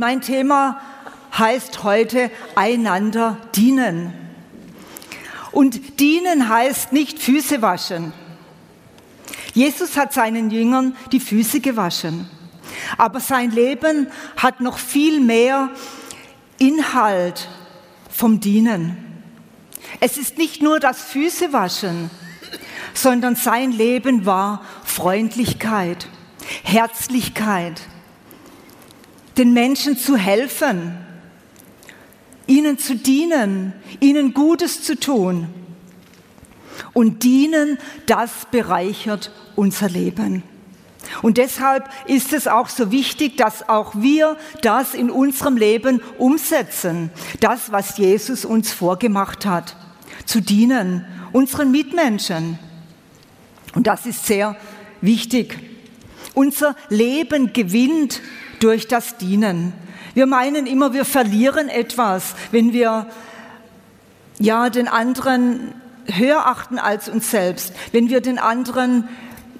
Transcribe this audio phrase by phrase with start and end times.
[0.00, 0.80] Mein Thema
[1.38, 4.14] heißt heute einander dienen.
[5.52, 8.14] Und dienen heißt nicht Füße waschen.
[9.52, 12.30] Jesus hat seinen Jüngern die Füße gewaschen.
[12.96, 14.06] Aber sein Leben
[14.38, 15.68] hat noch viel mehr
[16.56, 17.50] Inhalt
[18.08, 18.96] vom Dienen.
[20.00, 22.08] Es ist nicht nur das Füßewaschen,
[22.94, 26.08] sondern sein Leben war Freundlichkeit,
[26.62, 27.82] Herzlichkeit,
[29.36, 30.98] den Menschen zu helfen,
[32.46, 35.48] ihnen zu dienen, ihnen Gutes zu tun.
[36.92, 40.42] Und dienen, das bereichert unser Leben.
[41.22, 47.10] Und deshalb ist es auch so wichtig, dass auch wir das in unserem Leben umsetzen,
[47.40, 49.76] das, was Jesus uns vorgemacht hat,
[50.24, 52.58] zu dienen, unseren Mitmenschen.
[53.74, 54.56] Und das ist sehr
[55.00, 55.58] wichtig.
[56.34, 58.20] Unser Leben gewinnt
[58.60, 59.72] durch das Dienen.
[60.14, 63.06] Wir meinen immer, wir verlieren etwas, wenn wir
[64.38, 65.74] ja den anderen
[66.06, 69.08] höher achten als uns selbst, wenn wir den anderen,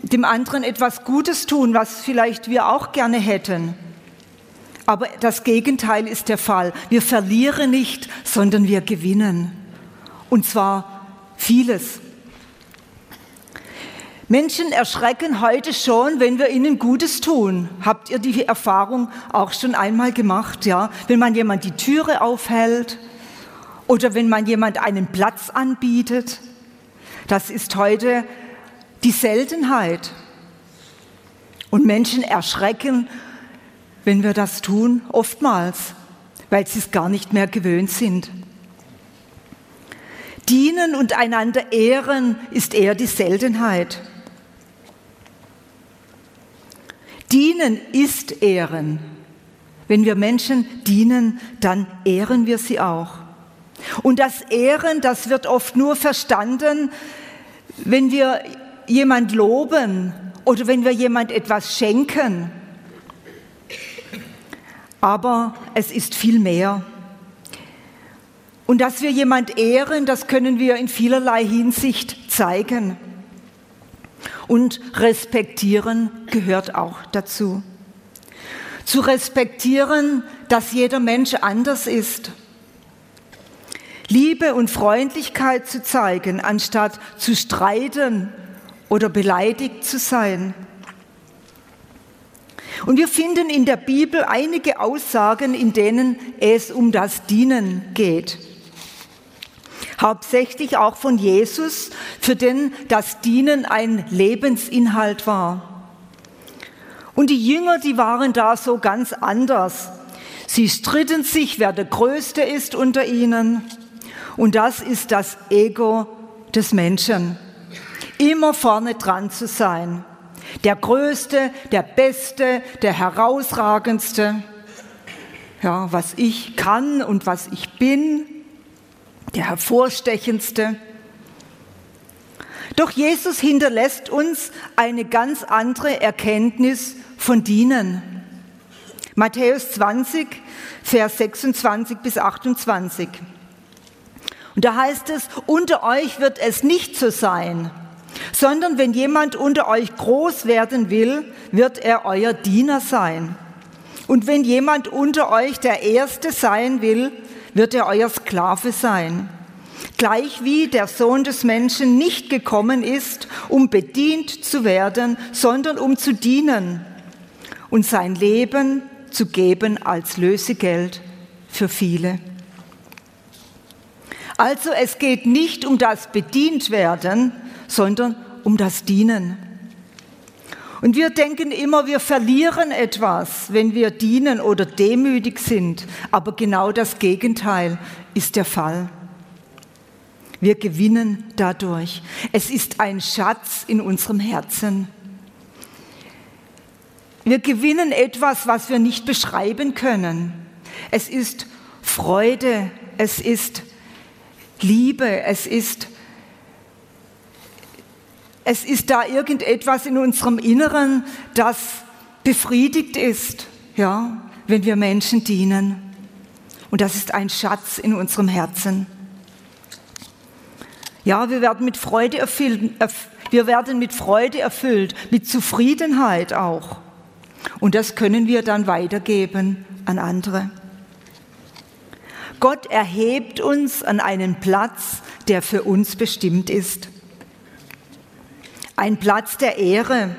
[0.02, 3.74] dem anderen etwas Gutes tun, was vielleicht wir auch gerne hätten.
[4.86, 6.72] Aber das Gegenteil ist der Fall.
[6.88, 9.52] Wir verlieren nicht, sondern wir gewinnen.
[10.30, 12.00] Und zwar vieles.
[14.30, 17.68] Menschen erschrecken heute schon, wenn wir ihnen Gutes tun.
[17.84, 20.90] Habt ihr die Erfahrung auch schon einmal gemacht, ja?
[21.08, 22.96] Wenn man jemand die Türe aufhält
[23.88, 26.38] oder wenn man jemand einen Platz anbietet.
[27.26, 28.22] Das ist heute
[29.02, 30.12] die Seltenheit.
[31.70, 33.08] Und Menschen erschrecken,
[34.04, 35.94] wenn wir das tun, oftmals,
[36.50, 38.30] weil sie es gar nicht mehr gewöhnt sind.
[40.48, 44.00] Dienen und einander ehren ist eher die Seltenheit.
[47.32, 48.98] Dienen ist Ehren.
[49.88, 53.14] Wenn wir Menschen dienen, dann ehren wir sie auch.
[54.02, 56.90] Und das Ehren, das wird oft nur verstanden,
[57.76, 58.40] wenn wir
[58.86, 60.12] jemand loben
[60.44, 62.50] oder wenn wir jemand etwas schenken.
[65.00, 66.82] Aber es ist viel mehr.
[68.66, 72.96] Und dass wir jemand ehren, das können wir in vielerlei Hinsicht zeigen.
[74.50, 77.62] Und respektieren gehört auch dazu.
[78.84, 82.32] Zu respektieren, dass jeder Mensch anders ist.
[84.08, 88.32] Liebe und Freundlichkeit zu zeigen, anstatt zu streiten
[88.88, 90.52] oder beleidigt zu sein.
[92.86, 98.49] Und wir finden in der Bibel einige Aussagen, in denen es um das Dienen geht
[100.00, 101.90] hauptsächlich auch von Jesus,
[102.20, 105.84] für den das Dienen ein Lebensinhalt war.
[107.14, 109.90] Und die Jünger, die waren da so ganz anders.
[110.46, 113.62] Sie stritten sich, wer der Größte ist unter ihnen.
[114.36, 116.06] Und das ist das Ego
[116.54, 117.38] des Menschen.
[118.18, 120.04] Immer vorne dran zu sein.
[120.64, 124.42] Der Größte, der Beste, der Herausragendste.
[125.62, 128.29] Ja, was ich kann und was ich bin
[129.34, 130.76] der hervorstechendste.
[132.76, 138.02] Doch Jesus hinterlässt uns eine ganz andere Erkenntnis von Dienen.
[139.14, 140.26] Matthäus 20,
[140.82, 143.08] Vers 26 bis 28.
[144.54, 147.70] Und da heißt es, unter euch wird es nicht so sein,
[148.32, 153.36] sondern wenn jemand unter euch groß werden will, wird er euer Diener sein.
[154.06, 157.12] Und wenn jemand unter euch der Erste sein will,
[157.54, 159.28] wird er euer Sklave sein.
[159.96, 165.96] Gleich wie der Sohn des Menschen nicht gekommen ist, um bedient zu werden, sondern um
[165.96, 166.84] zu dienen
[167.70, 171.00] und sein Leben zu geben als Lösegeld
[171.48, 172.18] für viele.
[174.36, 177.32] Also es geht nicht um das Bedientwerden,
[177.68, 179.36] sondern um das Dienen.
[180.80, 185.86] Und wir denken immer, wir verlieren etwas, wenn wir dienen oder demütig sind.
[186.10, 187.78] Aber genau das Gegenteil
[188.14, 188.88] ist der Fall.
[190.40, 192.02] Wir gewinnen dadurch.
[192.32, 194.88] Es ist ein Schatz in unserem Herzen.
[197.24, 200.32] Wir gewinnen etwas, was wir nicht beschreiben können.
[200.90, 201.46] Es ist
[201.82, 203.62] Freude, es ist
[204.62, 205.88] Liebe, es ist
[208.44, 211.04] es ist da irgendetwas in unserem Inneren,
[211.34, 211.56] das
[212.24, 213.46] befriedigt ist,
[213.76, 214.16] ja,
[214.46, 215.94] wenn wir Menschen dienen.
[216.70, 218.86] Und das ist ein Schatz in unserem Herzen.
[221.04, 222.72] Ja, wir werden mit Freude erfüllt,
[223.30, 226.78] wir werden mit Freude erfüllt, mit Zufriedenheit auch.
[227.58, 230.50] Und das können wir dann weitergeben an andere.
[232.38, 236.88] Gott erhebt uns an einen Platz, der für uns bestimmt ist.
[238.80, 240.16] Ein Platz der Ehre,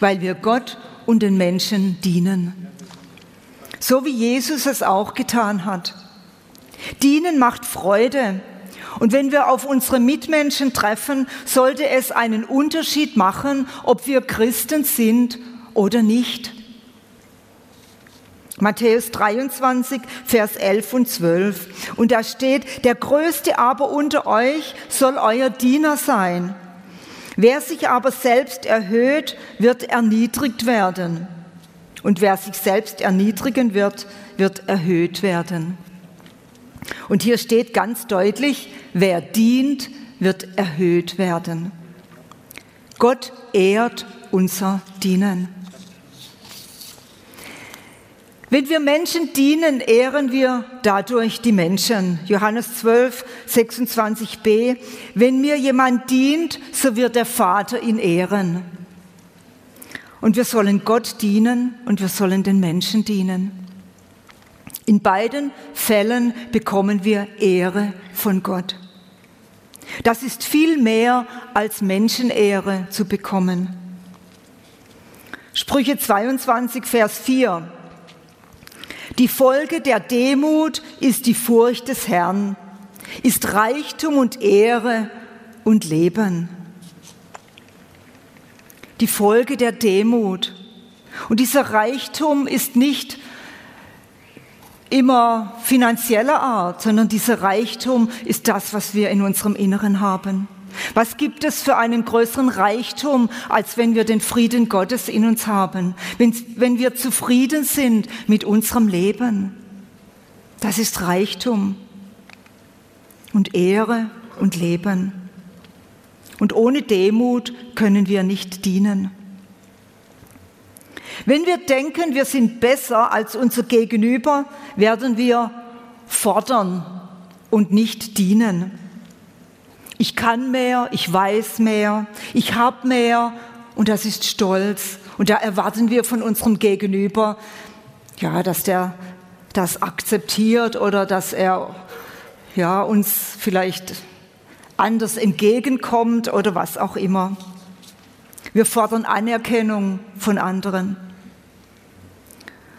[0.00, 0.76] weil wir Gott
[1.06, 2.68] und den Menschen dienen.
[3.80, 5.94] So wie Jesus es auch getan hat.
[7.02, 8.40] Dienen macht Freude.
[9.00, 14.84] Und wenn wir auf unsere Mitmenschen treffen, sollte es einen Unterschied machen, ob wir Christen
[14.84, 15.38] sind
[15.72, 16.52] oder nicht.
[18.60, 21.94] Matthäus 23, Vers 11 und 12.
[21.96, 26.54] Und da steht, der Größte aber unter euch soll euer Diener sein.
[27.36, 31.28] Wer sich aber selbst erhöht, wird erniedrigt werden.
[32.02, 34.06] Und wer sich selbst erniedrigen wird,
[34.36, 35.76] wird erhöht werden.
[37.08, 41.72] Und hier steht ganz deutlich, wer dient, wird erhöht werden.
[42.98, 45.55] Gott ehrt unser Dienen.
[48.48, 52.20] Wenn wir Menschen dienen, ehren wir dadurch die Menschen.
[52.26, 54.76] Johannes 12, 26b.
[55.14, 58.62] Wenn mir jemand dient, so wird der Vater ihn ehren.
[60.20, 63.50] Und wir sollen Gott dienen und wir sollen den Menschen dienen.
[64.86, 68.76] In beiden Fällen bekommen wir Ehre von Gott.
[70.04, 73.76] Das ist viel mehr als Menschenehre zu bekommen.
[75.52, 77.75] Sprüche 22, Vers 4.
[79.18, 82.56] Die Folge der Demut ist die Furcht des Herrn,
[83.22, 85.10] ist Reichtum und Ehre
[85.64, 86.50] und Leben.
[89.00, 90.54] Die Folge der Demut.
[91.30, 93.18] Und dieser Reichtum ist nicht
[94.90, 100.46] immer finanzieller Art, sondern dieser Reichtum ist das, was wir in unserem Inneren haben.
[100.94, 105.46] Was gibt es für einen größeren Reichtum, als wenn wir den Frieden Gottes in uns
[105.46, 109.56] haben, wenn, wenn wir zufrieden sind mit unserem Leben?
[110.60, 111.76] Das ist Reichtum
[113.32, 115.12] und Ehre und Leben.
[116.38, 119.10] Und ohne Demut können wir nicht dienen.
[121.24, 124.44] Wenn wir denken, wir sind besser als unser Gegenüber,
[124.76, 125.50] werden wir
[126.06, 126.84] fordern
[127.50, 128.78] und nicht dienen.
[129.98, 133.32] Ich kann mehr, ich weiß mehr, ich habe mehr
[133.74, 134.98] und das ist Stolz.
[135.16, 137.38] Und da erwarten wir von unserem Gegenüber,
[138.18, 138.94] ja, dass der
[139.52, 141.74] das akzeptiert oder dass er
[142.54, 143.94] ja, uns vielleicht
[144.76, 147.36] anders entgegenkommt oder was auch immer.
[148.52, 150.96] Wir fordern Anerkennung von anderen.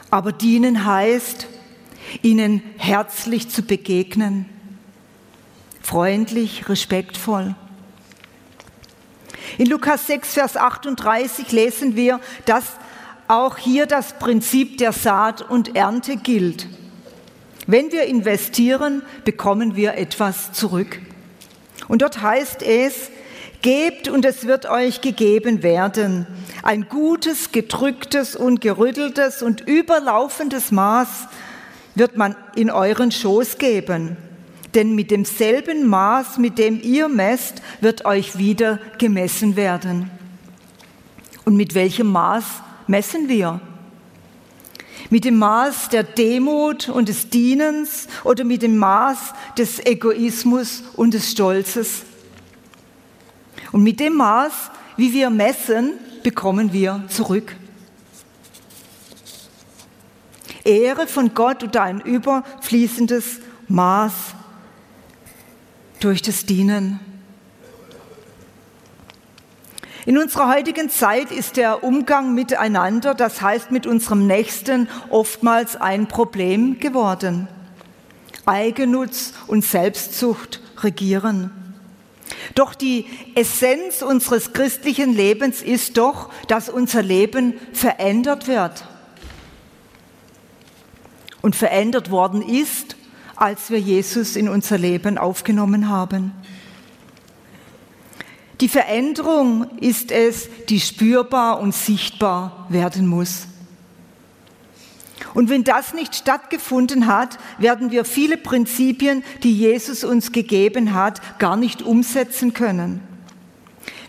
[0.09, 1.47] Aber dienen heißt,
[2.21, 4.45] ihnen herzlich zu begegnen
[5.87, 7.55] freundlich, respektvoll.
[9.57, 12.65] In Lukas 6, Vers 38 lesen wir, dass
[13.29, 16.67] auch hier das Prinzip der Saat und Ernte gilt.
[17.67, 20.99] Wenn wir investieren, bekommen wir etwas zurück.
[21.87, 23.09] Und dort heißt es,
[23.61, 26.27] Gebt und es wird euch gegeben werden.
[26.63, 31.27] Ein gutes, gedrücktes und gerütteltes und überlaufendes Maß
[31.95, 34.17] wird man in euren Schoß geben
[34.77, 40.11] denn mit demselben Maß, mit dem ihr messt, wird euch wieder gemessen werden.
[41.45, 42.45] Und mit welchem Maß
[42.85, 43.59] messen wir?
[45.09, 51.15] Mit dem Maß der Demut und des Dienens oder mit dem Maß des Egoismus und
[51.15, 52.03] des Stolzes?
[53.71, 57.55] Und mit dem Maß, wie wir messen, bekommen wir zurück.
[60.63, 64.13] Ehre von Gott und ein überfließendes Maß
[65.99, 66.99] durch das Dienen.
[70.05, 76.07] In unserer heutigen Zeit ist der Umgang miteinander, das heißt mit unserem Nächsten, oftmals ein
[76.07, 77.49] Problem geworden.
[78.45, 81.51] Eigennutz und Selbstsucht regieren.
[82.55, 88.85] Doch die Essenz unseres christlichen Lebens ist doch, dass unser Leben verändert wird.
[91.41, 92.96] Und verändert worden ist
[93.37, 96.33] als wir Jesus in unser Leben aufgenommen haben.
[98.59, 103.45] Die Veränderung ist es, die spürbar und sichtbar werden muss.
[105.35, 111.21] Und wenn das nicht stattgefunden hat, werden wir viele Prinzipien, die Jesus uns gegeben hat,
[111.37, 113.01] gar nicht umsetzen können.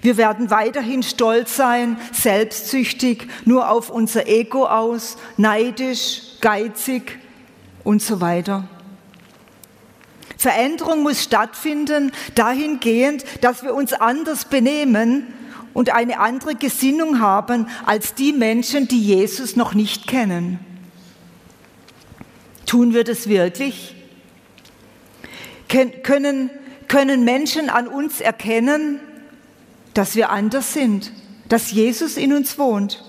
[0.00, 7.18] Wir werden weiterhin stolz sein, selbstsüchtig, nur auf unser Ego aus, neidisch, geizig
[7.84, 8.68] und so weiter.
[10.38, 15.26] Veränderung muss stattfinden dahingehend, dass wir uns anders benehmen
[15.74, 20.60] und eine andere Gesinnung haben als die Menschen, die Jesus noch nicht kennen.
[22.66, 23.96] Tun wir das wirklich?
[25.68, 26.50] Können,
[26.86, 29.00] können Menschen an uns erkennen,
[29.92, 31.12] dass wir anders sind,
[31.48, 33.02] dass Jesus in uns wohnt?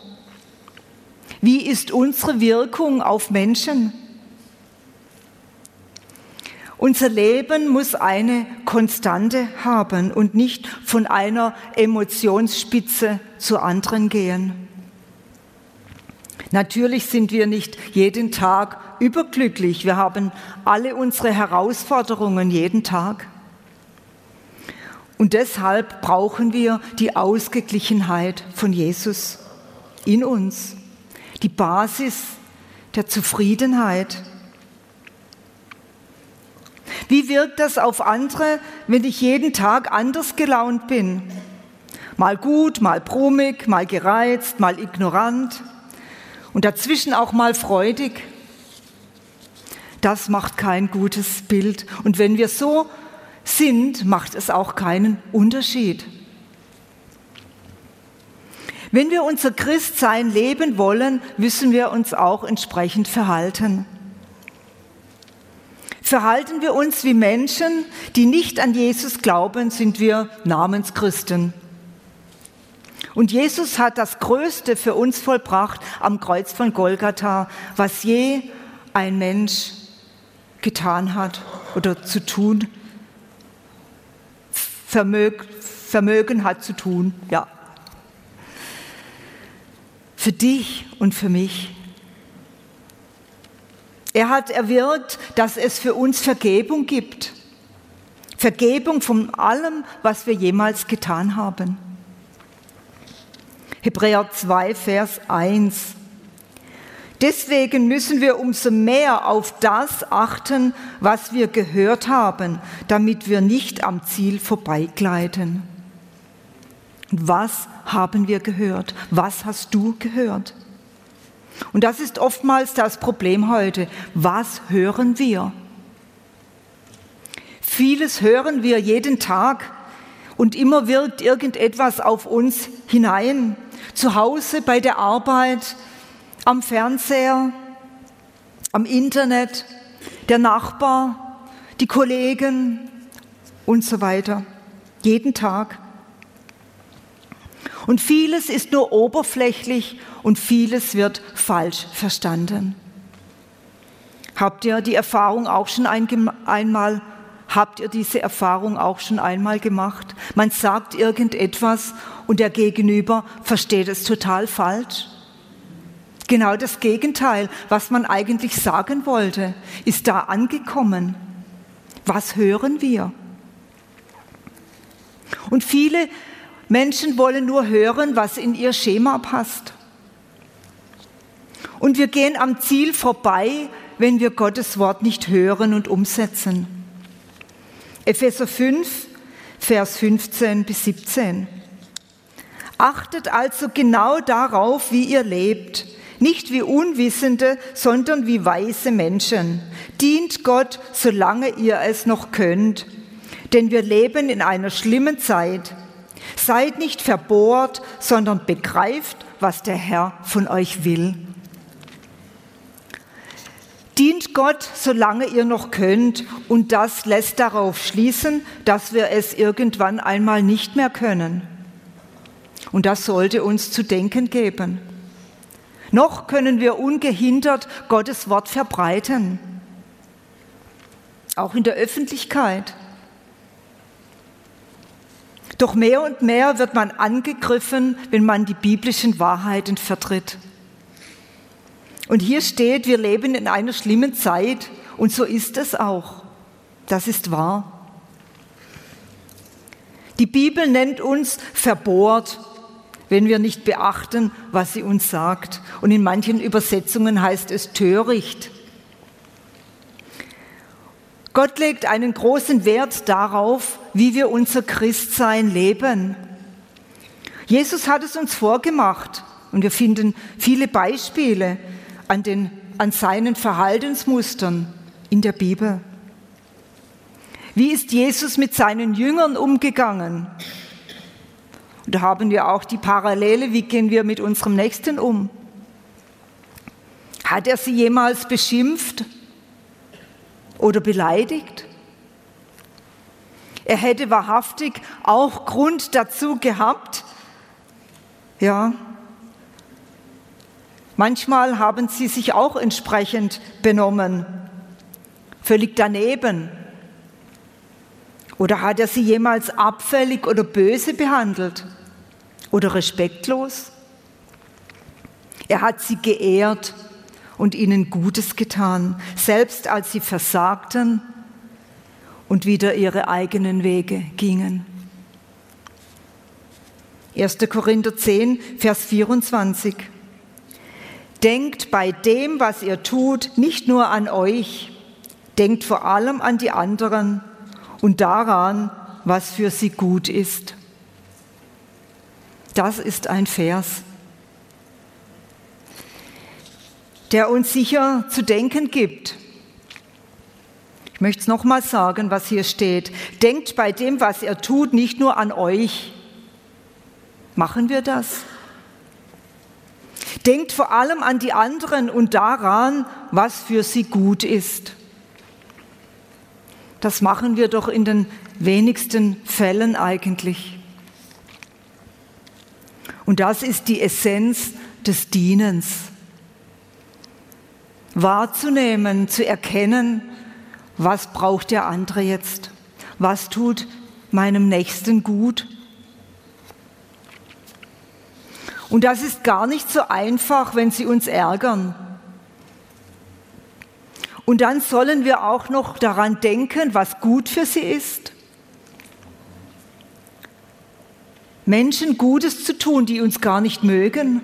[1.41, 3.93] Wie ist unsere Wirkung auf Menschen?
[6.79, 14.69] Unser Leben muss eine Konstante haben und nicht von einer Emotionsspitze zur anderen gehen.
[16.51, 19.83] Natürlich sind wir nicht jeden Tag überglücklich.
[19.83, 20.31] Wir haben
[20.63, 23.27] alle unsere Herausforderungen jeden Tag.
[25.17, 29.39] Und deshalb brauchen wir die Ausgeglichenheit von Jesus
[30.05, 30.77] in uns,
[31.43, 32.24] die Basis
[32.95, 34.24] der Zufriedenheit.
[37.08, 41.22] Wie wirkt das auf andere, wenn ich jeden Tag anders gelaunt bin?
[42.17, 45.63] Mal gut, mal brummig, mal gereizt, mal ignorant
[46.53, 48.24] und dazwischen auch mal freudig.
[50.01, 51.86] Das macht kein gutes Bild.
[52.03, 52.89] Und wenn wir so
[53.43, 56.05] sind, macht es auch keinen Unterschied.
[58.91, 63.86] Wenn wir unser Christsein leben wollen, müssen wir uns auch entsprechend verhalten.
[66.10, 67.86] Verhalten wir uns wie Menschen,
[68.16, 71.54] die nicht an Jesus glauben, sind wir Namenschristen.
[73.13, 78.42] Und Jesus hat das Größte für uns vollbracht am Kreuz von Golgatha, was je
[78.92, 79.70] ein Mensch
[80.62, 81.42] getan hat
[81.75, 82.68] oder zu tun,
[84.88, 87.46] Vermög, Vermögen hat zu tun, ja.
[90.16, 91.70] Für dich und für mich.
[94.13, 97.34] Er hat erwirkt, dass es für uns Vergebung gibt.
[98.38, 101.78] Vergebung von allem, was wir jemals getan haben.
[103.82, 105.96] Hebräer 2, Vers 1.
[107.22, 113.84] Deswegen müssen wir umso mehr auf das achten, was wir gehört haben, damit wir nicht
[113.84, 115.63] am Ziel vorbeigleiten.
[117.12, 118.94] Was haben wir gehört?
[119.12, 120.54] Was hast du gehört?
[121.74, 123.88] Und das ist oftmals das Problem heute.
[124.13, 125.51] Was hören wir?
[127.62, 129.72] Vieles hören wir jeden Tag
[130.38, 133.56] und immer wirkt irgendetwas auf uns hinein.
[133.94, 135.75] Zu Hause, bei der Arbeit,
[136.46, 137.51] am Fernseher,
[138.72, 139.66] am Internet,
[140.30, 141.46] der Nachbar,
[141.80, 142.89] die Kollegen
[143.66, 144.44] und so weiter.
[145.04, 145.78] Jeden Tag.
[147.89, 152.75] Und vieles ist nur oberflächlich und vieles wird falsch verstanden.
[154.36, 157.01] Habt ihr die Erfahrung auch schon einmal,
[157.48, 160.13] habt ihr diese Erfahrung auch schon einmal gemacht?
[160.36, 161.96] Man sagt irgendetwas
[162.27, 165.08] und der Gegenüber versteht es total falsch.
[166.27, 169.55] Genau das Gegenteil, was man eigentlich sagen wollte,
[169.86, 171.15] ist da angekommen.
[172.05, 173.12] Was hören wir?
[175.50, 176.08] Und viele
[176.70, 179.74] Menschen wollen nur hören, was in ihr Schema passt.
[181.80, 186.68] Und wir gehen am Ziel vorbei, wenn wir Gottes Wort nicht hören und umsetzen.
[188.06, 189.08] Epheser 5,
[189.60, 191.48] Vers 15 bis 17.
[192.78, 195.86] Achtet also genau darauf, wie ihr lebt,
[196.20, 199.62] nicht wie Unwissende, sondern wie weise Menschen.
[200.00, 202.86] Dient Gott, solange ihr es noch könnt,
[203.54, 205.76] denn wir leben in einer schlimmen Zeit.
[206.36, 211.15] Seid nicht verbohrt, sondern begreift, was der Herr von euch will.
[213.98, 220.00] Dient Gott, solange ihr noch könnt, und das lässt darauf schließen, dass wir es irgendwann
[220.00, 221.41] einmal nicht mehr können.
[222.71, 224.79] Und das sollte uns zu denken geben.
[225.91, 229.39] Noch können wir ungehindert Gottes Wort verbreiten,
[231.36, 232.75] auch in der Öffentlichkeit.
[235.60, 240.38] Doch mehr und mehr wird man angegriffen, wenn man die biblischen Wahrheiten vertritt.
[242.08, 246.24] Und hier steht, wir leben in einer schlimmen Zeit und so ist es auch.
[246.88, 247.92] Das ist wahr.
[250.18, 252.39] Die Bibel nennt uns verbohrt,
[253.10, 255.62] wenn wir nicht beachten, was sie uns sagt.
[255.82, 258.50] Und in manchen Übersetzungen heißt es töricht.
[261.33, 266.15] Gott legt einen großen Wert darauf, wie wir unser Christsein leben.
[267.45, 271.57] Jesus hat es uns vorgemacht und wir finden viele Beispiele
[272.07, 274.74] an, den, an seinen Verhaltensmustern
[275.09, 275.81] in der Bibel.
[277.55, 280.27] Wie ist Jesus mit seinen Jüngern umgegangen?
[281.86, 285.29] Und da haben wir auch die Parallele, wie gehen wir mit unserem Nächsten um?
[287.24, 289.05] Hat er sie jemals beschimpft
[290.60, 291.66] oder beleidigt?
[293.66, 297.04] Er hätte wahrhaftig auch Grund dazu gehabt.
[298.39, 298.74] Ja.
[300.98, 304.25] Manchmal haben sie sich auch entsprechend benommen,
[305.42, 306.50] völlig daneben.
[308.38, 311.66] Oder hat er sie jemals abfällig oder böse behandelt
[312.51, 313.72] oder respektlos?
[315.48, 316.74] Er hat sie geehrt
[317.39, 321.01] und ihnen Gutes getan, selbst als sie versagten
[322.27, 324.65] und wieder ihre eigenen Wege gingen.
[327.17, 327.38] 1.
[327.50, 329.74] Korinther 10, Vers 24.
[331.24, 334.72] Denkt bei dem, was ihr tut, nicht nur an euch,
[335.38, 337.22] denkt vor allem an die anderen
[337.81, 338.69] und daran,
[339.05, 340.55] was für sie gut ist.
[342.53, 343.84] Das ist ein Vers,
[347.12, 349.16] der uns sicher zu denken gibt.
[350.94, 352.92] Ich möchte es nochmal sagen, was hier steht.
[353.22, 355.94] Denkt bei dem, was ihr tut, nicht nur an euch.
[357.36, 358.18] Machen wir das?
[360.25, 364.74] Denkt vor allem an die anderen und daran, was für sie gut ist.
[366.82, 368.06] Das machen wir doch in den
[368.38, 370.60] wenigsten Fällen eigentlich.
[373.06, 374.51] Und das ist die Essenz
[374.86, 375.89] des Dienens.
[378.01, 380.01] Wahrzunehmen, zu erkennen,
[380.77, 382.51] was braucht der andere jetzt?
[382.98, 383.68] Was tut
[384.12, 385.48] meinem Nächsten gut?
[388.70, 391.75] Und das ist gar nicht so einfach, wenn sie uns ärgern.
[394.25, 398.13] Und dann sollen wir auch noch daran denken, was gut für sie ist.
[401.48, 404.22] Menschen Gutes zu tun, die uns gar nicht mögen.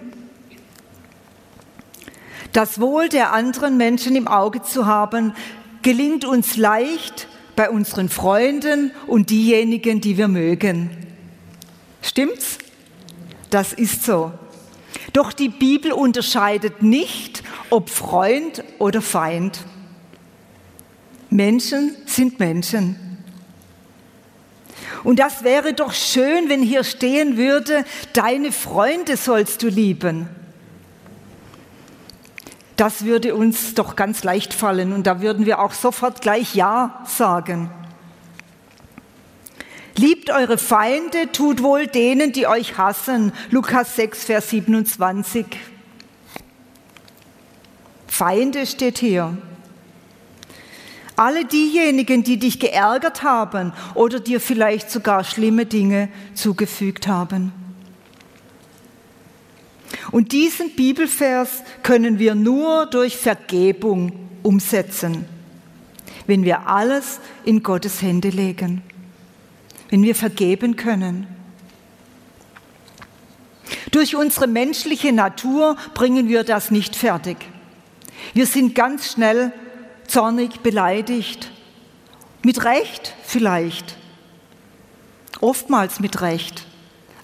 [2.56, 5.34] Das Wohl der anderen Menschen im Auge zu haben,
[5.82, 10.90] gelingt uns leicht bei unseren Freunden und diejenigen, die wir mögen.
[12.02, 12.58] Stimmt's?
[13.50, 14.32] Das ist so.
[15.12, 19.60] Doch die Bibel unterscheidet nicht, ob Freund oder Feind.
[21.30, 22.96] Menschen sind Menschen.
[25.04, 30.30] Und das wäre doch schön, wenn hier stehen würde, deine Freunde sollst du lieben.
[32.76, 37.04] Das würde uns doch ganz leicht fallen und da würden wir auch sofort gleich Ja
[37.06, 37.70] sagen.
[39.98, 43.32] Liebt eure Feinde, tut wohl denen, die euch hassen.
[43.50, 45.46] Lukas 6, Vers 27.
[48.08, 49.38] Feinde steht hier.
[51.16, 57.54] Alle diejenigen, die dich geärgert haben oder dir vielleicht sogar schlimme Dinge zugefügt haben.
[60.12, 64.12] Und diesen Bibelvers können wir nur durch Vergebung
[64.44, 65.26] umsetzen,
[66.28, 68.82] wenn wir alles in Gottes Hände legen,
[69.90, 71.28] wenn wir vergeben können.
[73.92, 77.38] Durch unsere menschliche Natur bringen wir das nicht fertig.
[78.34, 79.52] Wir sind ganz schnell
[80.08, 81.52] zornig, beleidigt,
[82.44, 83.98] mit Recht vielleicht,
[85.42, 86.66] oftmals mit Recht.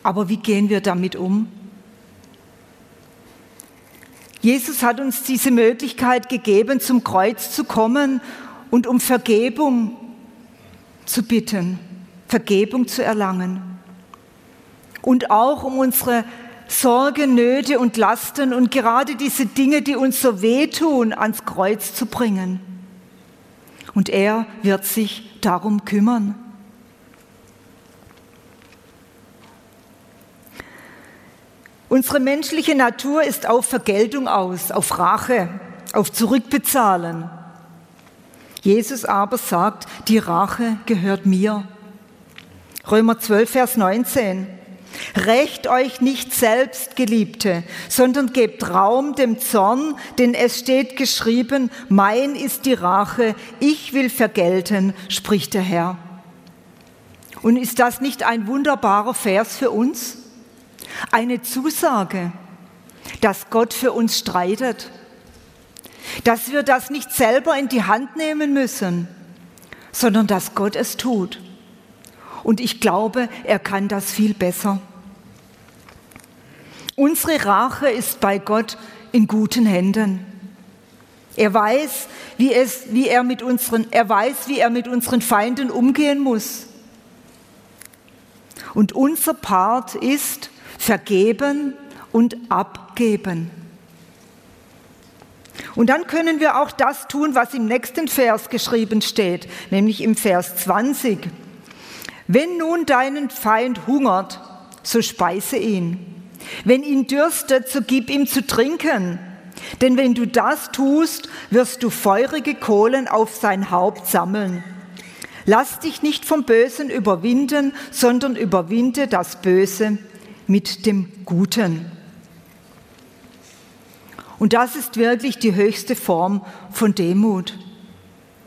[0.03, 1.47] Aber wie gehen wir damit um?
[4.41, 8.21] Jesus hat uns diese Möglichkeit gegeben, zum Kreuz zu kommen
[8.71, 9.95] und um Vergebung
[11.05, 11.77] zu bitten,
[12.27, 13.61] Vergebung zu erlangen.
[15.01, 16.23] Und auch um unsere
[16.67, 22.05] Sorgen, Nöte und Lasten und gerade diese Dinge, die uns so wehtun, ans Kreuz zu
[22.05, 22.61] bringen.
[23.93, 26.35] Und er wird sich darum kümmern.
[31.91, 35.49] Unsere menschliche Natur ist auf Vergeltung aus, auf Rache,
[35.91, 37.29] auf Zurückbezahlen.
[38.61, 41.67] Jesus aber sagt, die Rache gehört mir.
[42.89, 44.47] Römer 12, Vers 19.
[45.17, 52.37] Recht euch nicht selbst, Geliebte, sondern gebt Raum dem Zorn, denn es steht geschrieben, mein
[52.37, 55.97] ist die Rache, ich will vergelten, spricht der Herr.
[57.41, 60.20] Und ist das nicht ein wunderbarer Vers für uns?
[61.11, 62.31] Eine Zusage,
[63.21, 64.91] dass Gott für uns streitet,
[66.23, 69.07] dass wir das nicht selber in die Hand nehmen müssen,
[69.91, 71.39] sondern dass Gott es tut.
[72.43, 74.79] Und ich glaube, er kann das viel besser.
[76.95, 78.77] Unsere Rache ist bei Gott
[79.11, 80.25] in guten Händen.
[81.35, 85.71] Er weiß, wie, es, wie er, mit unseren, er weiß, wie er mit unseren Feinden
[85.71, 86.67] umgehen muss.
[88.73, 90.50] Und unser Part ist,
[90.81, 91.75] vergeben
[92.11, 93.51] und abgeben.
[95.75, 100.15] Und dann können wir auch das tun, was im nächsten Vers geschrieben steht, nämlich im
[100.15, 101.19] Vers 20.
[102.27, 104.39] Wenn nun deinen Feind hungert,
[104.81, 105.99] so speise ihn.
[106.65, 109.19] Wenn ihn dürstet, so gib ihm zu trinken.
[109.81, 114.63] Denn wenn du das tust, wirst du feurige Kohlen auf sein Haupt sammeln.
[115.45, 119.99] Lass dich nicht vom Bösen überwinden, sondern überwinde das Böse
[120.51, 121.85] mit dem Guten.
[124.37, 127.57] Und das ist wirklich die höchste Form von Demut,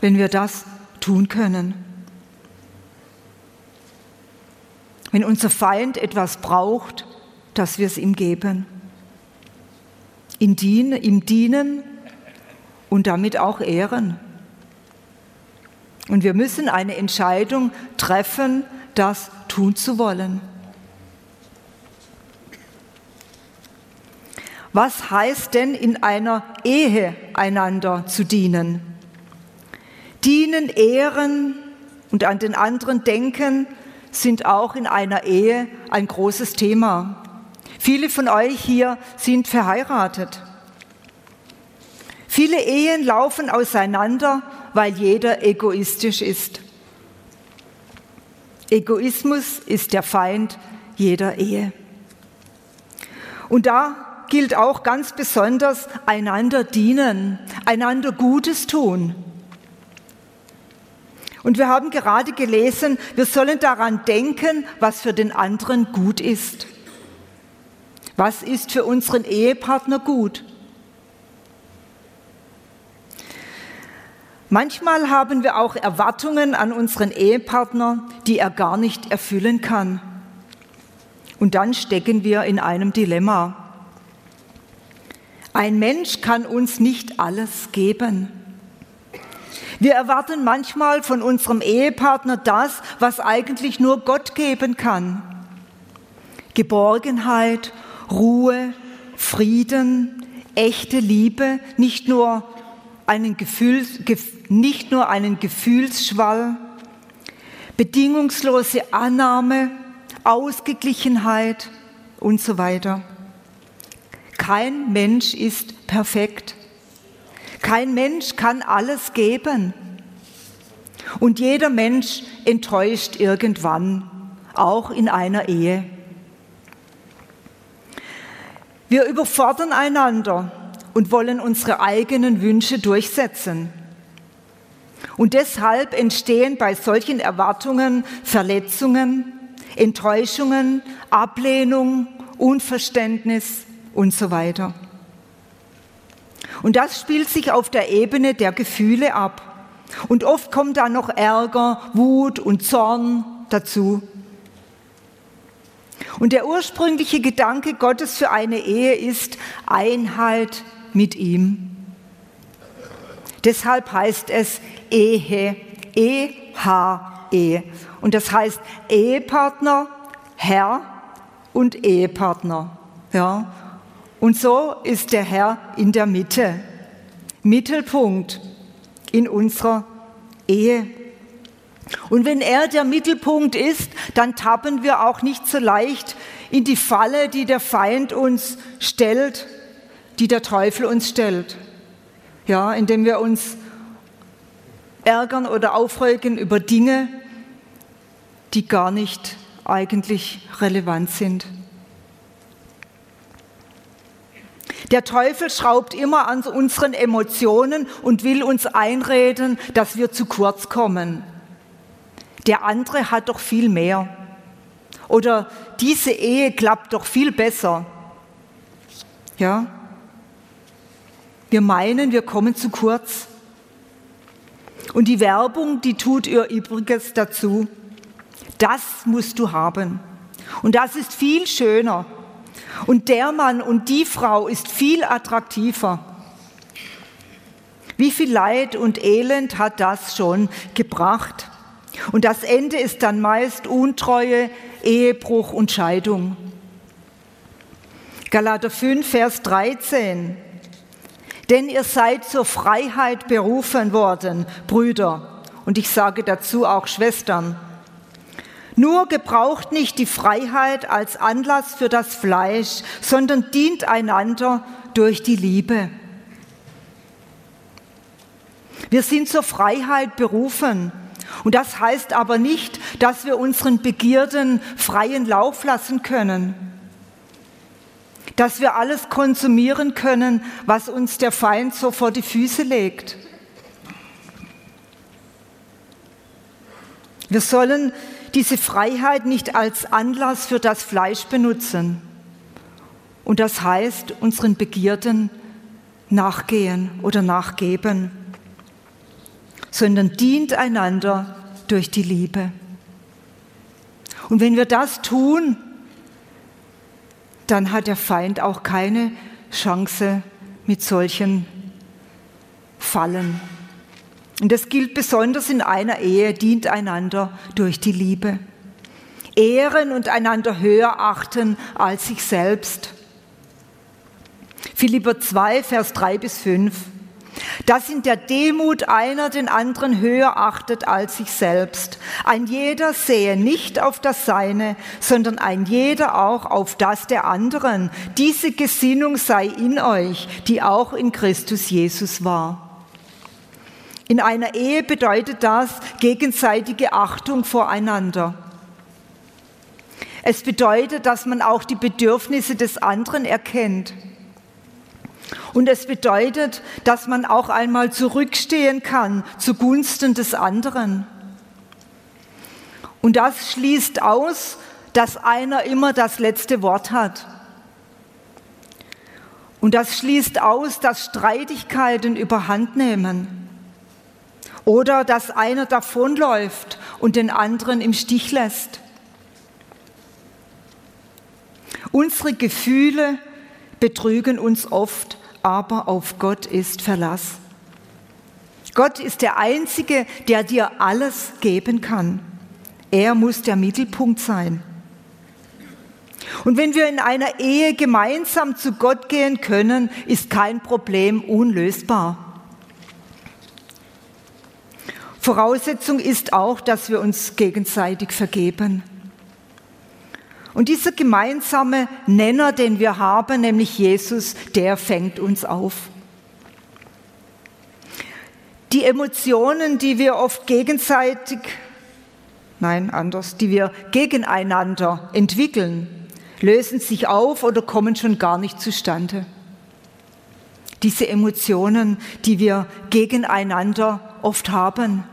[0.01, 0.65] wenn wir das
[1.01, 1.75] tun können.
[5.13, 7.07] Wenn unser Feind etwas braucht,
[7.55, 8.67] dass wir es ihm geben.
[10.41, 11.85] Ihm dienen, ihm dienen
[12.91, 14.19] und damit auch ehren.
[16.09, 18.65] Und wir müssen eine Entscheidung treffen,
[18.95, 20.41] das tun zu wollen.
[24.75, 28.83] Was heißt denn in einer Ehe einander zu dienen?
[30.25, 31.55] Dienen, ehren
[32.11, 33.69] und an den anderen denken
[34.11, 37.23] sind auch in einer Ehe ein großes Thema.
[37.79, 40.43] Viele von euch hier sind verheiratet.
[42.27, 46.61] Viele Ehen laufen auseinander, weil jeder egoistisch ist.
[48.71, 50.59] Egoismus ist der Feind
[50.97, 51.73] jeder Ehe.
[53.49, 59.15] Und da gilt auch ganz besonders einander dienen, einander Gutes tun.
[61.43, 66.67] Und wir haben gerade gelesen, wir sollen daran denken, was für den anderen gut ist.
[68.17, 70.45] Was ist für unseren Ehepartner gut?
[74.49, 80.01] Manchmal haben wir auch Erwartungen an unseren Ehepartner, die er gar nicht erfüllen kann.
[81.41, 83.64] Und dann stecken wir in einem Dilemma.
[85.55, 88.29] Ein Mensch kann uns nicht alles geben.
[89.79, 95.23] Wir erwarten manchmal von unserem Ehepartner das, was eigentlich nur Gott geben kann.
[96.55, 97.73] Geborgenheit,
[98.11, 98.75] Ruhe,
[99.17, 102.43] Frieden, echte Liebe, nicht nur
[103.07, 104.01] einen, Gefühls,
[104.49, 106.57] nicht nur einen Gefühlsschwall,
[107.77, 109.71] bedingungslose Annahme,
[110.25, 111.71] Ausgeglichenheit
[112.19, 113.03] und so weiter.
[114.39, 116.55] Kein Mensch ist perfekt.
[117.63, 119.73] Kein Mensch kann alles geben.
[121.21, 124.11] Und jeder Mensch enttäuscht irgendwann,
[124.55, 125.85] auch in einer Ehe.
[128.89, 130.53] Wir überfordern einander
[130.93, 133.73] und wollen unsere eigenen Wünsche durchsetzen.
[135.17, 139.33] Und deshalb entstehen bei solchen Erwartungen Verletzungen,
[139.77, 143.65] Enttäuschungen, Ablehnung, Unverständnis,
[143.95, 144.75] und so weiter.
[146.63, 149.43] Und das spielt sich auf der Ebene der Gefühle ab.
[150.09, 154.03] Und oft kommt da noch Ärger, Wut und Zorn dazu.
[156.19, 161.71] Und der ursprüngliche Gedanke Gottes für eine Ehe ist Einheit mit ihm.
[163.45, 165.57] Deshalb heißt es Ehe,
[165.95, 167.63] E-H-E.
[168.01, 169.89] Und das heißt Ehepartner,
[170.37, 170.81] Herr
[171.53, 172.77] und Ehepartner.
[173.13, 173.53] Ja,
[174.25, 176.59] und so ist der Herr in der Mitte,
[177.43, 178.41] Mittelpunkt
[179.13, 179.85] in unserer
[180.49, 180.87] Ehe.
[182.09, 186.17] Und wenn er der Mittelpunkt ist, dann tappen wir auch nicht so leicht
[186.51, 189.47] in die Falle, die der Feind uns stellt,
[190.19, 191.59] die der Teufel uns stellt.
[192.47, 193.59] Ja, indem wir uns
[195.05, 197.09] ärgern oder aufregen über Dinge,
[198.55, 201.45] die gar nicht eigentlich relevant sind.
[204.95, 210.69] Der Teufel schraubt immer an unseren Emotionen und will uns einreden, dass wir zu kurz
[210.69, 211.25] kommen.
[212.47, 214.09] Der andere hat doch viel mehr.
[215.09, 217.85] Oder diese Ehe klappt doch viel besser.
[219.37, 219.67] Ja?
[221.51, 223.27] Wir meinen, wir kommen zu kurz.
[224.93, 227.67] Und die Werbung, die tut ihr Übriges dazu.
[228.59, 229.99] Das musst du haben.
[230.63, 232.07] Und das ist viel schöner
[232.87, 235.99] und der Mann und die Frau ist viel attraktiver.
[237.97, 241.49] Wie viel Leid und Elend hat das schon gebracht?
[242.13, 244.51] Und das Ende ist dann meist Untreue,
[244.83, 246.37] Ehebruch und Scheidung.
[248.31, 250.37] Galater 5, Vers 13.
[251.51, 255.43] Denn ihr seid zur Freiheit berufen worden, Brüder.
[255.67, 257.57] Und ich sage dazu auch Schwestern.
[258.77, 265.37] Nur gebraucht nicht die Freiheit als Anlass für das Fleisch, sondern dient einander durch die
[265.37, 265.91] Liebe.
[268.91, 270.93] Wir sind zur Freiheit berufen.
[271.43, 276.55] Und das heißt aber nicht, dass wir unseren Begierden freien Lauf lassen können,
[278.37, 283.17] dass wir alles konsumieren können, was uns der Feind so vor die Füße legt.
[287.29, 287.93] Wir sollen
[288.35, 292.03] diese Freiheit nicht als Anlass für das Fleisch benutzen.
[293.25, 295.31] Und das heißt, unseren Begierden
[296.11, 298.11] nachgehen oder nachgeben,
[299.71, 301.37] sondern dient einander
[301.69, 302.51] durch die Liebe.
[304.29, 305.57] Und wenn wir das tun,
[307.47, 309.13] dann hat der Feind auch keine
[309.51, 310.23] Chance
[310.67, 311.47] mit solchen
[312.79, 313.41] Fallen.
[314.41, 318.39] Und das gilt besonders in einer Ehe, dient einander durch die Liebe.
[319.37, 322.91] Ehren und einander höher achten als sich selbst.
[324.75, 326.75] Philipper 2, Vers 3 bis 5.
[327.67, 331.99] Dass in der Demut einer den anderen höher achtet als sich selbst.
[332.25, 337.91] Ein jeder sehe nicht auf das Seine, sondern ein jeder auch auf das der anderen.
[338.19, 342.74] Diese Gesinnung sei in euch, die auch in Christus Jesus war.
[344.07, 348.35] In einer Ehe bedeutet das gegenseitige Achtung voreinander.
[350.23, 353.95] Es bedeutet, dass man auch die Bedürfnisse des anderen erkennt.
[355.53, 361.07] Und es bedeutet, dass man auch einmal zurückstehen kann zugunsten des anderen.
[363.01, 364.59] Und das schließt aus,
[364.95, 367.27] dass einer immer das letzte Wort hat.
[369.61, 373.44] Und das schließt aus, dass Streitigkeiten überhand nehmen.
[374.65, 378.81] Oder dass einer davonläuft und den anderen im Stich lässt.
[381.93, 383.19] Unsere Gefühle
[383.79, 387.35] betrügen uns oft, aber auf Gott ist Verlass.
[388.75, 392.21] Gott ist der Einzige, der dir alles geben kann.
[392.91, 394.63] Er muss der Mittelpunkt sein.
[396.45, 402.24] Und wenn wir in einer Ehe gemeinsam zu Gott gehen können, ist kein Problem unlösbar.
[405.25, 408.83] Voraussetzung ist auch, dass wir uns gegenseitig vergeben.
[410.53, 415.89] Und dieser gemeinsame Nenner, den wir haben, nämlich Jesus, der fängt uns auf.
[418.75, 421.39] Die Emotionen, die wir oft gegenseitig,
[422.61, 426.07] nein, anders, die wir gegeneinander entwickeln,
[426.43, 429.25] lösen sich auf oder kommen schon gar nicht zustande.
[430.83, 435.05] Diese Emotionen, die wir gegeneinander oft haben,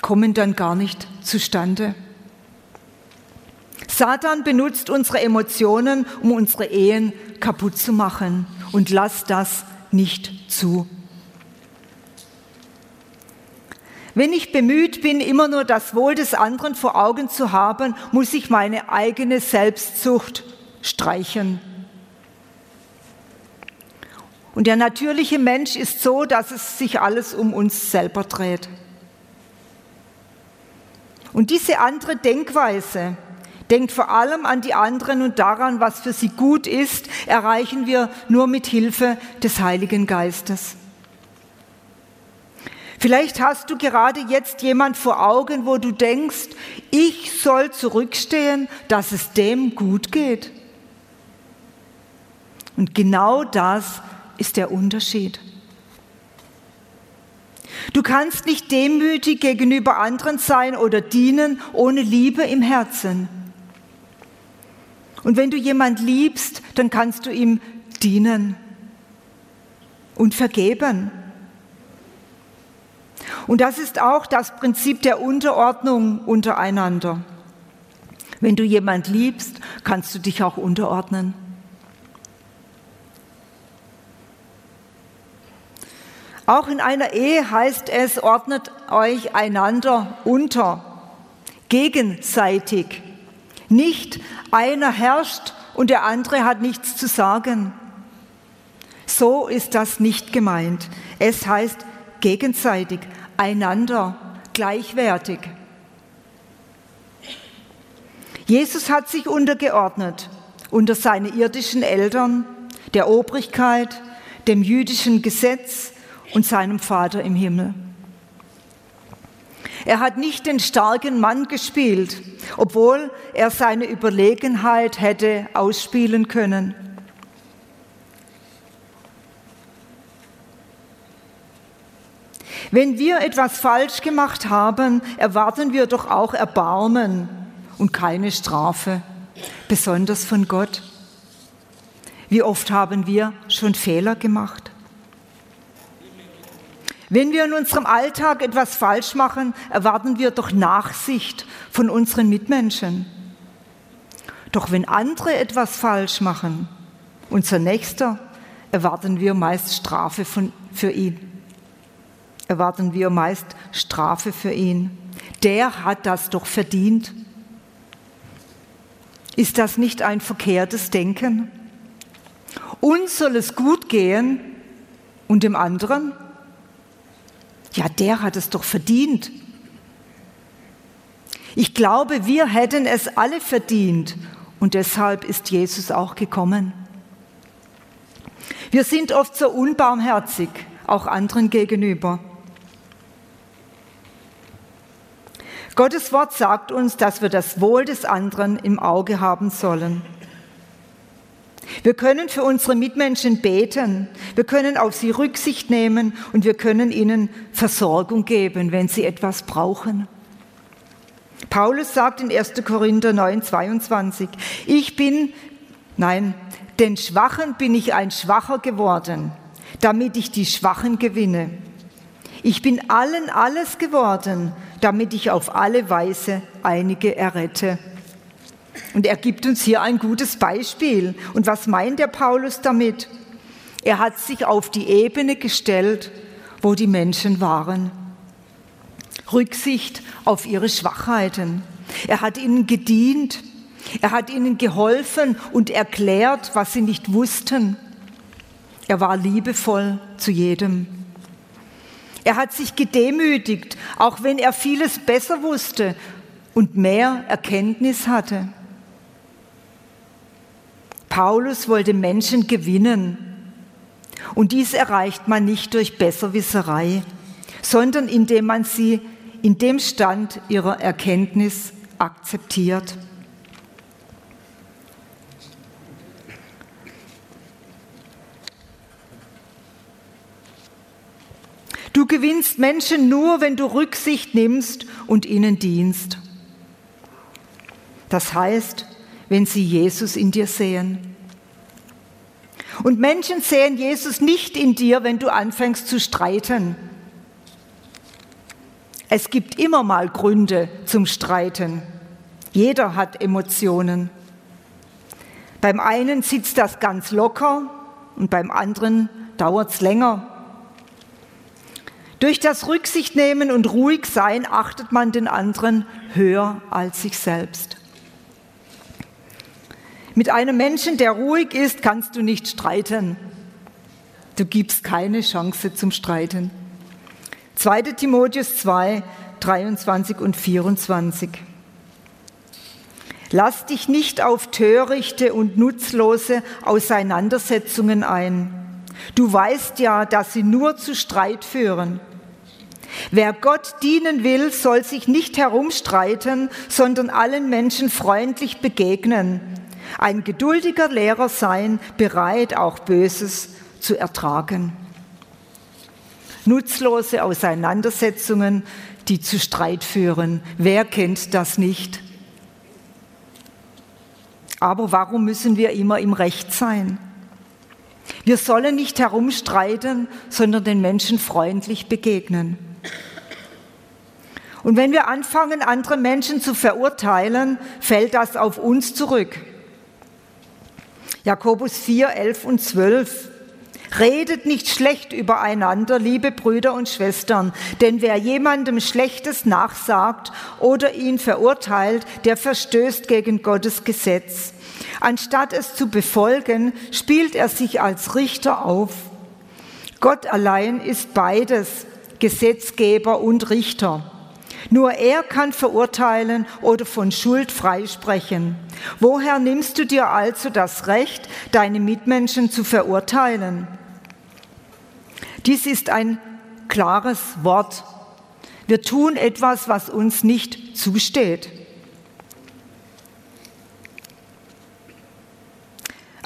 [0.00, 1.94] kommen dann gar nicht zustande.
[3.88, 10.86] Satan benutzt unsere Emotionen, um unsere Ehen kaputt zu machen und lass das nicht zu.
[14.14, 18.34] Wenn ich bemüht bin, immer nur das Wohl des anderen vor Augen zu haben, muss
[18.34, 20.44] ich meine eigene Selbstsucht
[20.82, 21.60] streichen.
[24.54, 28.68] Und der natürliche Mensch ist so, dass es sich alles um uns selber dreht.
[31.32, 33.16] Und diese andere Denkweise,
[33.70, 38.10] denkt vor allem an die anderen und daran, was für sie gut ist, erreichen wir
[38.28, 40.76] nur mit Hilfe des Heiligen Geistes.
[42.98, 46.50] Vielleicht hast du gerade jetzt jemand vor Augen, wo du denkst,
[46.90, 50.50] ich soll zurückstehen, dass es dem gut geht.
[52.76, 54.02] Und genau das
[54.36, 55.40] ist der Unterschied.
[57.92, 63.28] Du kannst nicht demütig gegenüber anderen sein oder dienen ohne Liebe im Herzen.
[65.22, 67.60] Und wenn du jemand liebst, dann kannst du ihm
[68.02, 68.56] dienen
[70.14, 71.10] und vergeben.
[73.46, 77.20] Und das ist auch das Prinzip der Unterordnung untereinander.
[78.40, 81.34] Wenn du jemand liebst, kannst du dich auch unterordnen.
[86.50, 90.84] Auch in einer Ehe heißt es, ordnet euch einander unter,
[91.68, 93.02] gegenseitig.
[93.68, 94.18] Nicht
[94.50, 97.72] einer herrscht und der andere hat nichts zu sagen.
[99.06, 100.88] So ist das nicht gemeint.
[101.20, 101.86] Es heißt
[102.18, 102.98] gegenseitig,
[103.36, 104.16] einander,
[104.52, 105.38] gleichwertig.
[108.46, 110.28] Jesus hat sich untergeordnet
[110.72, 112.44] unter seine irdischen Eltern,
[112.92, 114.02] der Obrigkeit,
[114.48, 115.89] dem jüdischen Gesetz,
[116.32, 117.74] und seinem Vater im Himmel.
[119.84, 122.22] Er hat nicht den starken Mann gespielt,
[122.56, 126.74] obwohl er seine Überlegenheit hätte ausspielen können.
[132.70, 137.28] Wenn wir etwas falsch gemacht haben, erwarten wir doch auch Erbarmen
[137.78, 139.02] und keine Strafe,
[139.66, 140.82] besonders von Gott.
[142.28, 144.69] Wie oft haben wir schon Fehler gemacht?
[147.12, 153.04] Wenn wir in unserem Alltag etwas falsch machen, erwarten wir doch Nachsicht von unseren Mitmenschen.
[154.52, 156.68] Doch wenn andere etwas falsch machen,
[157.28, 158.18] unser Nächster,
[158.70, 161.18] erwarten wir meist Strafe von, für ihn.
[162.46, 164.96] Erwarten wir meist Strafe für ihn.
[165.42, 167.12] Der hat das doch verdient.
[169.34, 171.50] Ist das nicht ein verkehrtes Denken?
[172.80, 174.38] Uns soll es gut gehen
[175.26, 176.12] und dem anderen?
[177.72, 179.30] Ja, der hat es doch verdient.
[181.54, 184.16] Ich glaube, wir hätten es alle verdient
[184.60, 186.72] und deshalb ist Jesus auch gekommen.
[188.70, 190.48] Wir sind oft so unbarmherzig,
[190.86, 192.20] auch anderen gegenüber.
[195.74, 200.02] Gottes Wort sagt uns, dass wir das Wohl des anderen im Auge haben sollen.
[201.82, 206.90] Wir können für unsere Mitmenschen beten, wir können auf sie Rücksicht nehmen und wir können
[206.92, 210.08] ihnen Versorgung geben, wenn sie etwas brauchen.
[211.48, 212.52] Paulus sagt in 1.
[212.64, 214.28] Korinther 9, 22,
[214.66, 215.32] ich bin,
[215.96, 216.34] nein,
[216.78, 219.32] den Schwachen bin ich ein Schwacher geworden,
[219.80, 221.50] damit ich die Schwachen gewinne.
[222.42, 227.78] Ich bin allen alles geworden, damit ich auf alle Weise einige errette.
[228.94, 231.14] Und er gibt uns hier ein gutes Beispiel.
[231.34, 233.08] Und was meint der Paulus damit?
[233.82, 236.10] Er hat sich auf die Ebene gestellt,
[236.60, 237.90] wo die Menschen waren.
[239.32, 241.62] Rücksicht auf ihre Schwachheiten.
[242.08, 243.42] Er hat ihnen gedient.
[244.00, 247.76] Er hat ihnen geholfen und erklärt, was sie nicht wussten.
[248.88, 250.86] Er war liebevoll zu jedem.
[252.24, 255.94] Er hat sich gedemütigt, auch wenn er vieles besser wusste
[256.54, 258.48] und mehr Erkenntnis hatte.
[261.10, 263.18] Paulus wollte Menschen gewinnen.
[264.34, 267.02] Und dies erreicht man nicht durch Besserwisserei,
[267.60, 269.00] sondern indem man sie
[269.42, 272.96] in dem Stand ihrer Erkenntnis akzeptiert.
[281.92, 286.18] Du gewinnst Menschen nur, wenn du Rücksicht nimmst und ihnen dienst.
[288.08, 288.86] Das heißt,
[289.30, 291.16] wenn sie Jesus in dir sehen.
[292.82, 296.76] Und Menschen sehen Jesus nicht in dir, wenn du anfängst zu streiten.
[299.08, 301.82] Es gibt immer mal Gründe zum Streiten.
[302.52, 304.10] Jeder hat Emotionen.
[305.60, 307.70] Beim einen sitzt das ganz locker
[308.16, 310.26] und beim anderen dauert es länger.
[312.18, 317.79] Durch das Rücksichtnehmen und ruhig sein achtet man den anderen höher als sich selbst.
[320.14, 323.16] Mit einem Menschen, der ruhig ist, kannst du nicht streiten.
[324.36, 326.50] Du gibst keine Chance zum Streiten.
[327.56, 327.82] 2.
[327.82, 329.02] Timotheus 2,
[329.40, 331.30] 23 und 24.
[333.30, 338.82] Lass dich nicht auf törichte und nutzlose Auseinandersetzungen ein.
[339.14, 342.00] Du weißt ja, dass sie nur zu Streit führen.
[343.12, 349.59] Wer Gott dienen will, soll sich nicht herumstreiten, sondern allen Menschen freundlich begegnen
[349.98, 353.50] ein geduldiger Lehrer sein, bereit auch Böses
[353.80, 354.72] zu ertragen.
[356.44, 358.64] Nutzlose Auseinandersetzungen,
[359.08, 360.42] die zu Streit führen.
[360.58, 362.00] Wer kennt das nicht?
[364.58, 366.98] Aber warum müssen wir immer im Recht sein?
[368.24, 372.58] Wir sollen nicht herumstreiten, sondern den Menschen freundlich begegnen.
[374.62, 379.38] Und wenn wir anfangen, andere Menschen zu verurteilen, fällt das auf uns zurück.
[381.24, 383.28] Jakobus 4, 11 und 12.
[383.98, 391.18] Redet nicht schlecht übereinander, liebe Brüder und Schwestern, denn wer jemandem Schlechtes nachsagt oder ihn
[391.18, 394.52] verurteilt, der verstößt gegen Gottes Gesetz.
[395.00, 398.92] Anstatt es zu befolgen, spielt er sich als Richter auf.
[400.00, 401.86] Gott allein ist beides,
[402.20, 404.09] Gesetzgeber und Richter.
[404.68, 408.56] Nur er kann verurteilen oder von Schuld freisprechen.
[408.98, 413.66] Woher nimmst du dir also das Recht, deine Mitmenschen zu verurteilen?
[415.46, 416.18] Dies ist ein
[416.68, 417.84] klares Wort.
[418.66, 421.59] Wir tun etwas, was uns nicht zusteht.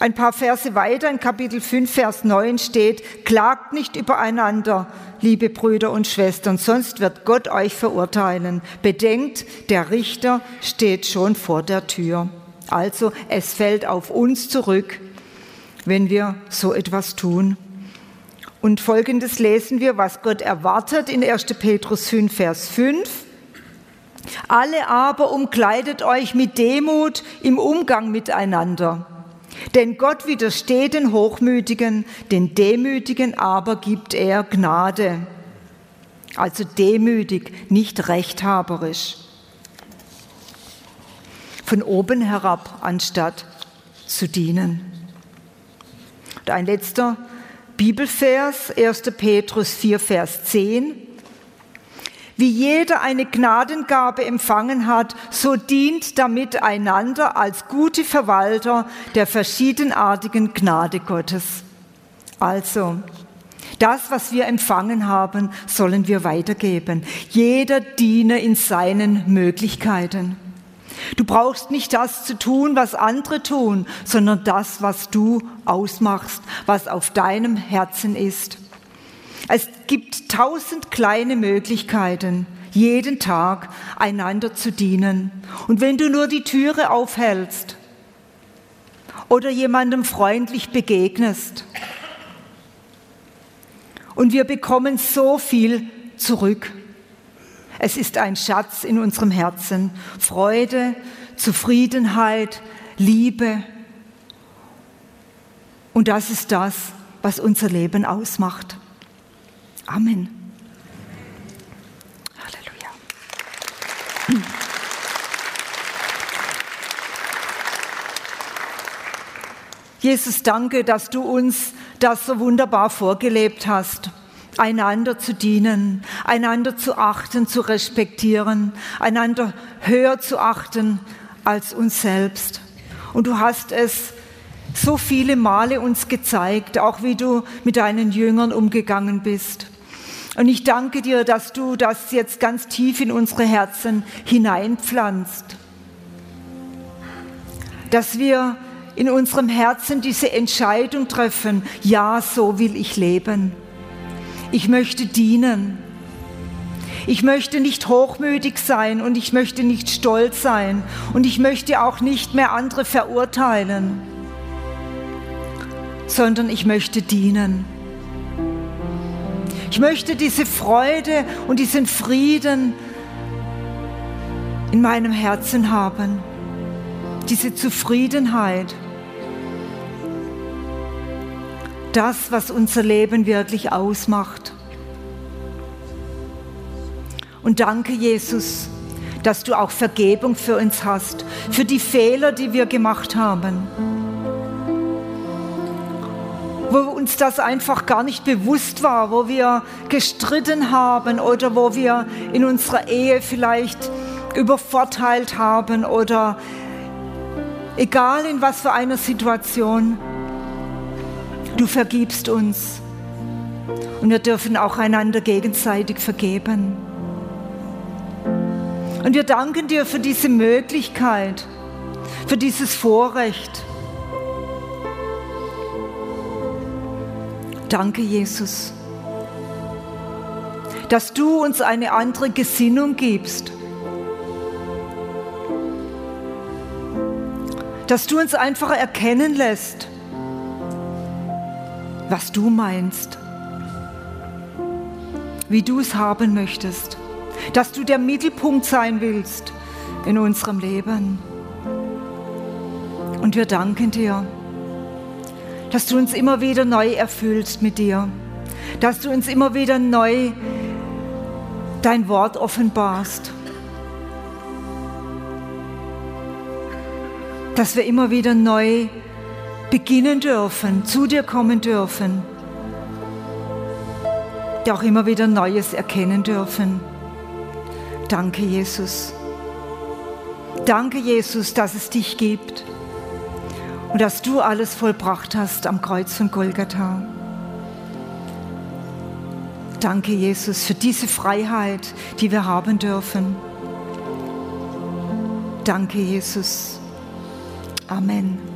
[0.05, 4.86] Ein paar Verse weiter in Kapitel 5, Vers 9 steht, klagt nicht übereinander,
[5.22, 8.61] liebe Brüder und Schwestern, sonst wird Gott euch verurteilen.
[8.82, 12.28] Bedenkt, der Richter steht schon vor der Tür.
[12.68, 15.00] Also es fällt auf uns zurück,
[15.86, 17.57] wenn wir so etwas tun.
[18.61, 21.46] Und folgendes lesen wir, was Gott erwartet in 1.
[21.59, 23.09] Petrus 5, Vers 5.
[24.48, 29.07] Alle aber umkleidet euch mit Demut im Umgang miteinander.
[29.74, 35.26] Denn Gott widersteht den Hochmütigen, den Demütigen aber gibt er Gnade.
[36.36, 39.16] Also demütig, nicht rechthaberisch.
[41.64, 43.46] Von oben herab, anstatt
[44.06, 44.92] zu dienen.
[46.40, 47.16] Und ein letzter
[47.76, 49.02] Bibelvers, 1.
[49.16, 51.03] Petrus 4, Vers 10.
[52.37, 60.53] Wie jeder eine Gnadengabe empfangen hat, so dient damit einander als gute Verwalter der verschiedenartigen
[60.53, 61.62] Gnade Gottes.
[62.41, 62.97] Also,
[63.78, 67.05] das, was wir empfangen haben, sollen wir weitergeben.
[67.30, 70.37] Jeder diene in seinen Möglichkeiten.
[71.16, 76.89] Du brauchst nicht das zu tun, was andere tun, sondern das, was du ausmachst, was
[76.89, 78.59] auf deinem Herzen ist.
[79.49, 85.30] Es gibt tausend kleine Möglichkeiten, jeden Tag einander zu dienen.
[85.68, 87.76] Und wenn du nur die Türe aufhältst
[89.28, 91.64] oder jemandem freundlich begegnest,
[94.16, 96.70] und wir bekommen so viel zurück.
[97.80, 99.91] Es ist ein Schatz in unserem Herzen.
[100.20, 100.95] Freude,
[101.35, 102.62] Zufriedenheit,
[102.97, 103.64] Liebe.
[105.93, 106.74] Und das ist das,
[107.22, 108.76] was unser Leben ausmacht.
[109.87, 110.28] Amen.
[112.39, 112.91] Halleluja.
[120.01, 124.11] Jesus, danke, dass du uns das so wunderbar vorgelebt hast,
[124.59, 131.01] einander zu dienen, einander zu achten, zu respektieren, einander höher zu achten
[131.45, 132.61] als uns selbst.
[133.12, 134.12] Und du hast es
[134.74, 139.66] so viele Male uns gezeigt, auch wie du mit deinen Jüngern umgegangen bist.
[140.37, 145.57] Und ich danke dir, dass du das jetzt ganz tief in unsere Herzen hineinpflanzt.
[147.91, 148.57] Dass wir
[148.97, 153.53] in unserem Herzen diese Entscheidung treffen, ja, so will ich leben.
[154.51, 155.78] Ich möchte dienen.
[157.07, 160.82] Ich möchte nicht hochmütig sein und ich möchte nicht stolz sein
[161.12, 164.01] und ich möchte auch nicht mehr andere verurteilen,
[166.07, 167.73] sondern ich möchte dienen.
[169.74, 172.74] Ich möchte diese Freude und diesen Frieden
[174.70, 176.22] in meinem Herzen haben,
[177.28, 178.72] diese Zufriedenheit.
[181.90, 184.52] Das, was unser Leben wirklich ausmacht.
[187.42, 188.68] Und danke, Jesus,
[189.24, 193.66] dass du auch Vergebung für uns hast, für die Fehler, die wir gemacht haben
[196.74, 202.04] wo uns das einfach gar nicht bewusst war, wo wir gestritten haben oder wo wir
[202.32, 203.78] in unserer Ehe vielleicht
[204.34, 206.36] übervorteilt haben oder
[207.76, 209.98] egal in was für einer Situation,
[211.56, 212.80] du vergibst uns.
[214.00, 216.76] Und wir dürfen auch einander gegenseitig vergeben.
[219.04, 221.46] Und wir danken dir für diese Möglichkeit,
[222.26, 223.64] für dieses Vorrecht.
[227.68, 228.72] Danke, Jesus,
[230.88, 233.52] dass du uns eine andere Gesinnung gibst.
[237.86, 239.88] Dass du uns einfach erkennen lässt,
[242.08, 243.18] was du meinst,
[245.48, 246.96] wie du es haben möchtest,
[247.52, 249.52] dass du der Mittelpunkt sein willst
[250.06, 251.18] in unserem Leben.
[253.20, 254.26] Und wir danken dir
[255.74, 258.08] dass du uns immer wieder neu erfüllst mit dir,
[258.78, 260.30] dass du uns immer wieder neu
[261.82, 263.32] dein Wort offenbarst,
[267.56, 268.86] dass wir immer wieder neu
[269.72, 272.22] beginnen dürfen, zu dir kommen dürfen,
[274.70, 276.78] auch immer wieder Neues erkennen dürfen.
[278.08, 279.12] Danke, Jesus.
[280.66, 282.62] Danke, Jesus, dass es dich gibt
[283.95, 287.01] und dass du alles vollbracht hast am Kreuz von Golgatha.
[289.78, 293.36] Danke, Jesus, für diese Freiheit, die wir haben dürfen.
[295.62, 296.80] Danke, Jesus.
[297.86, 298.53] Amen.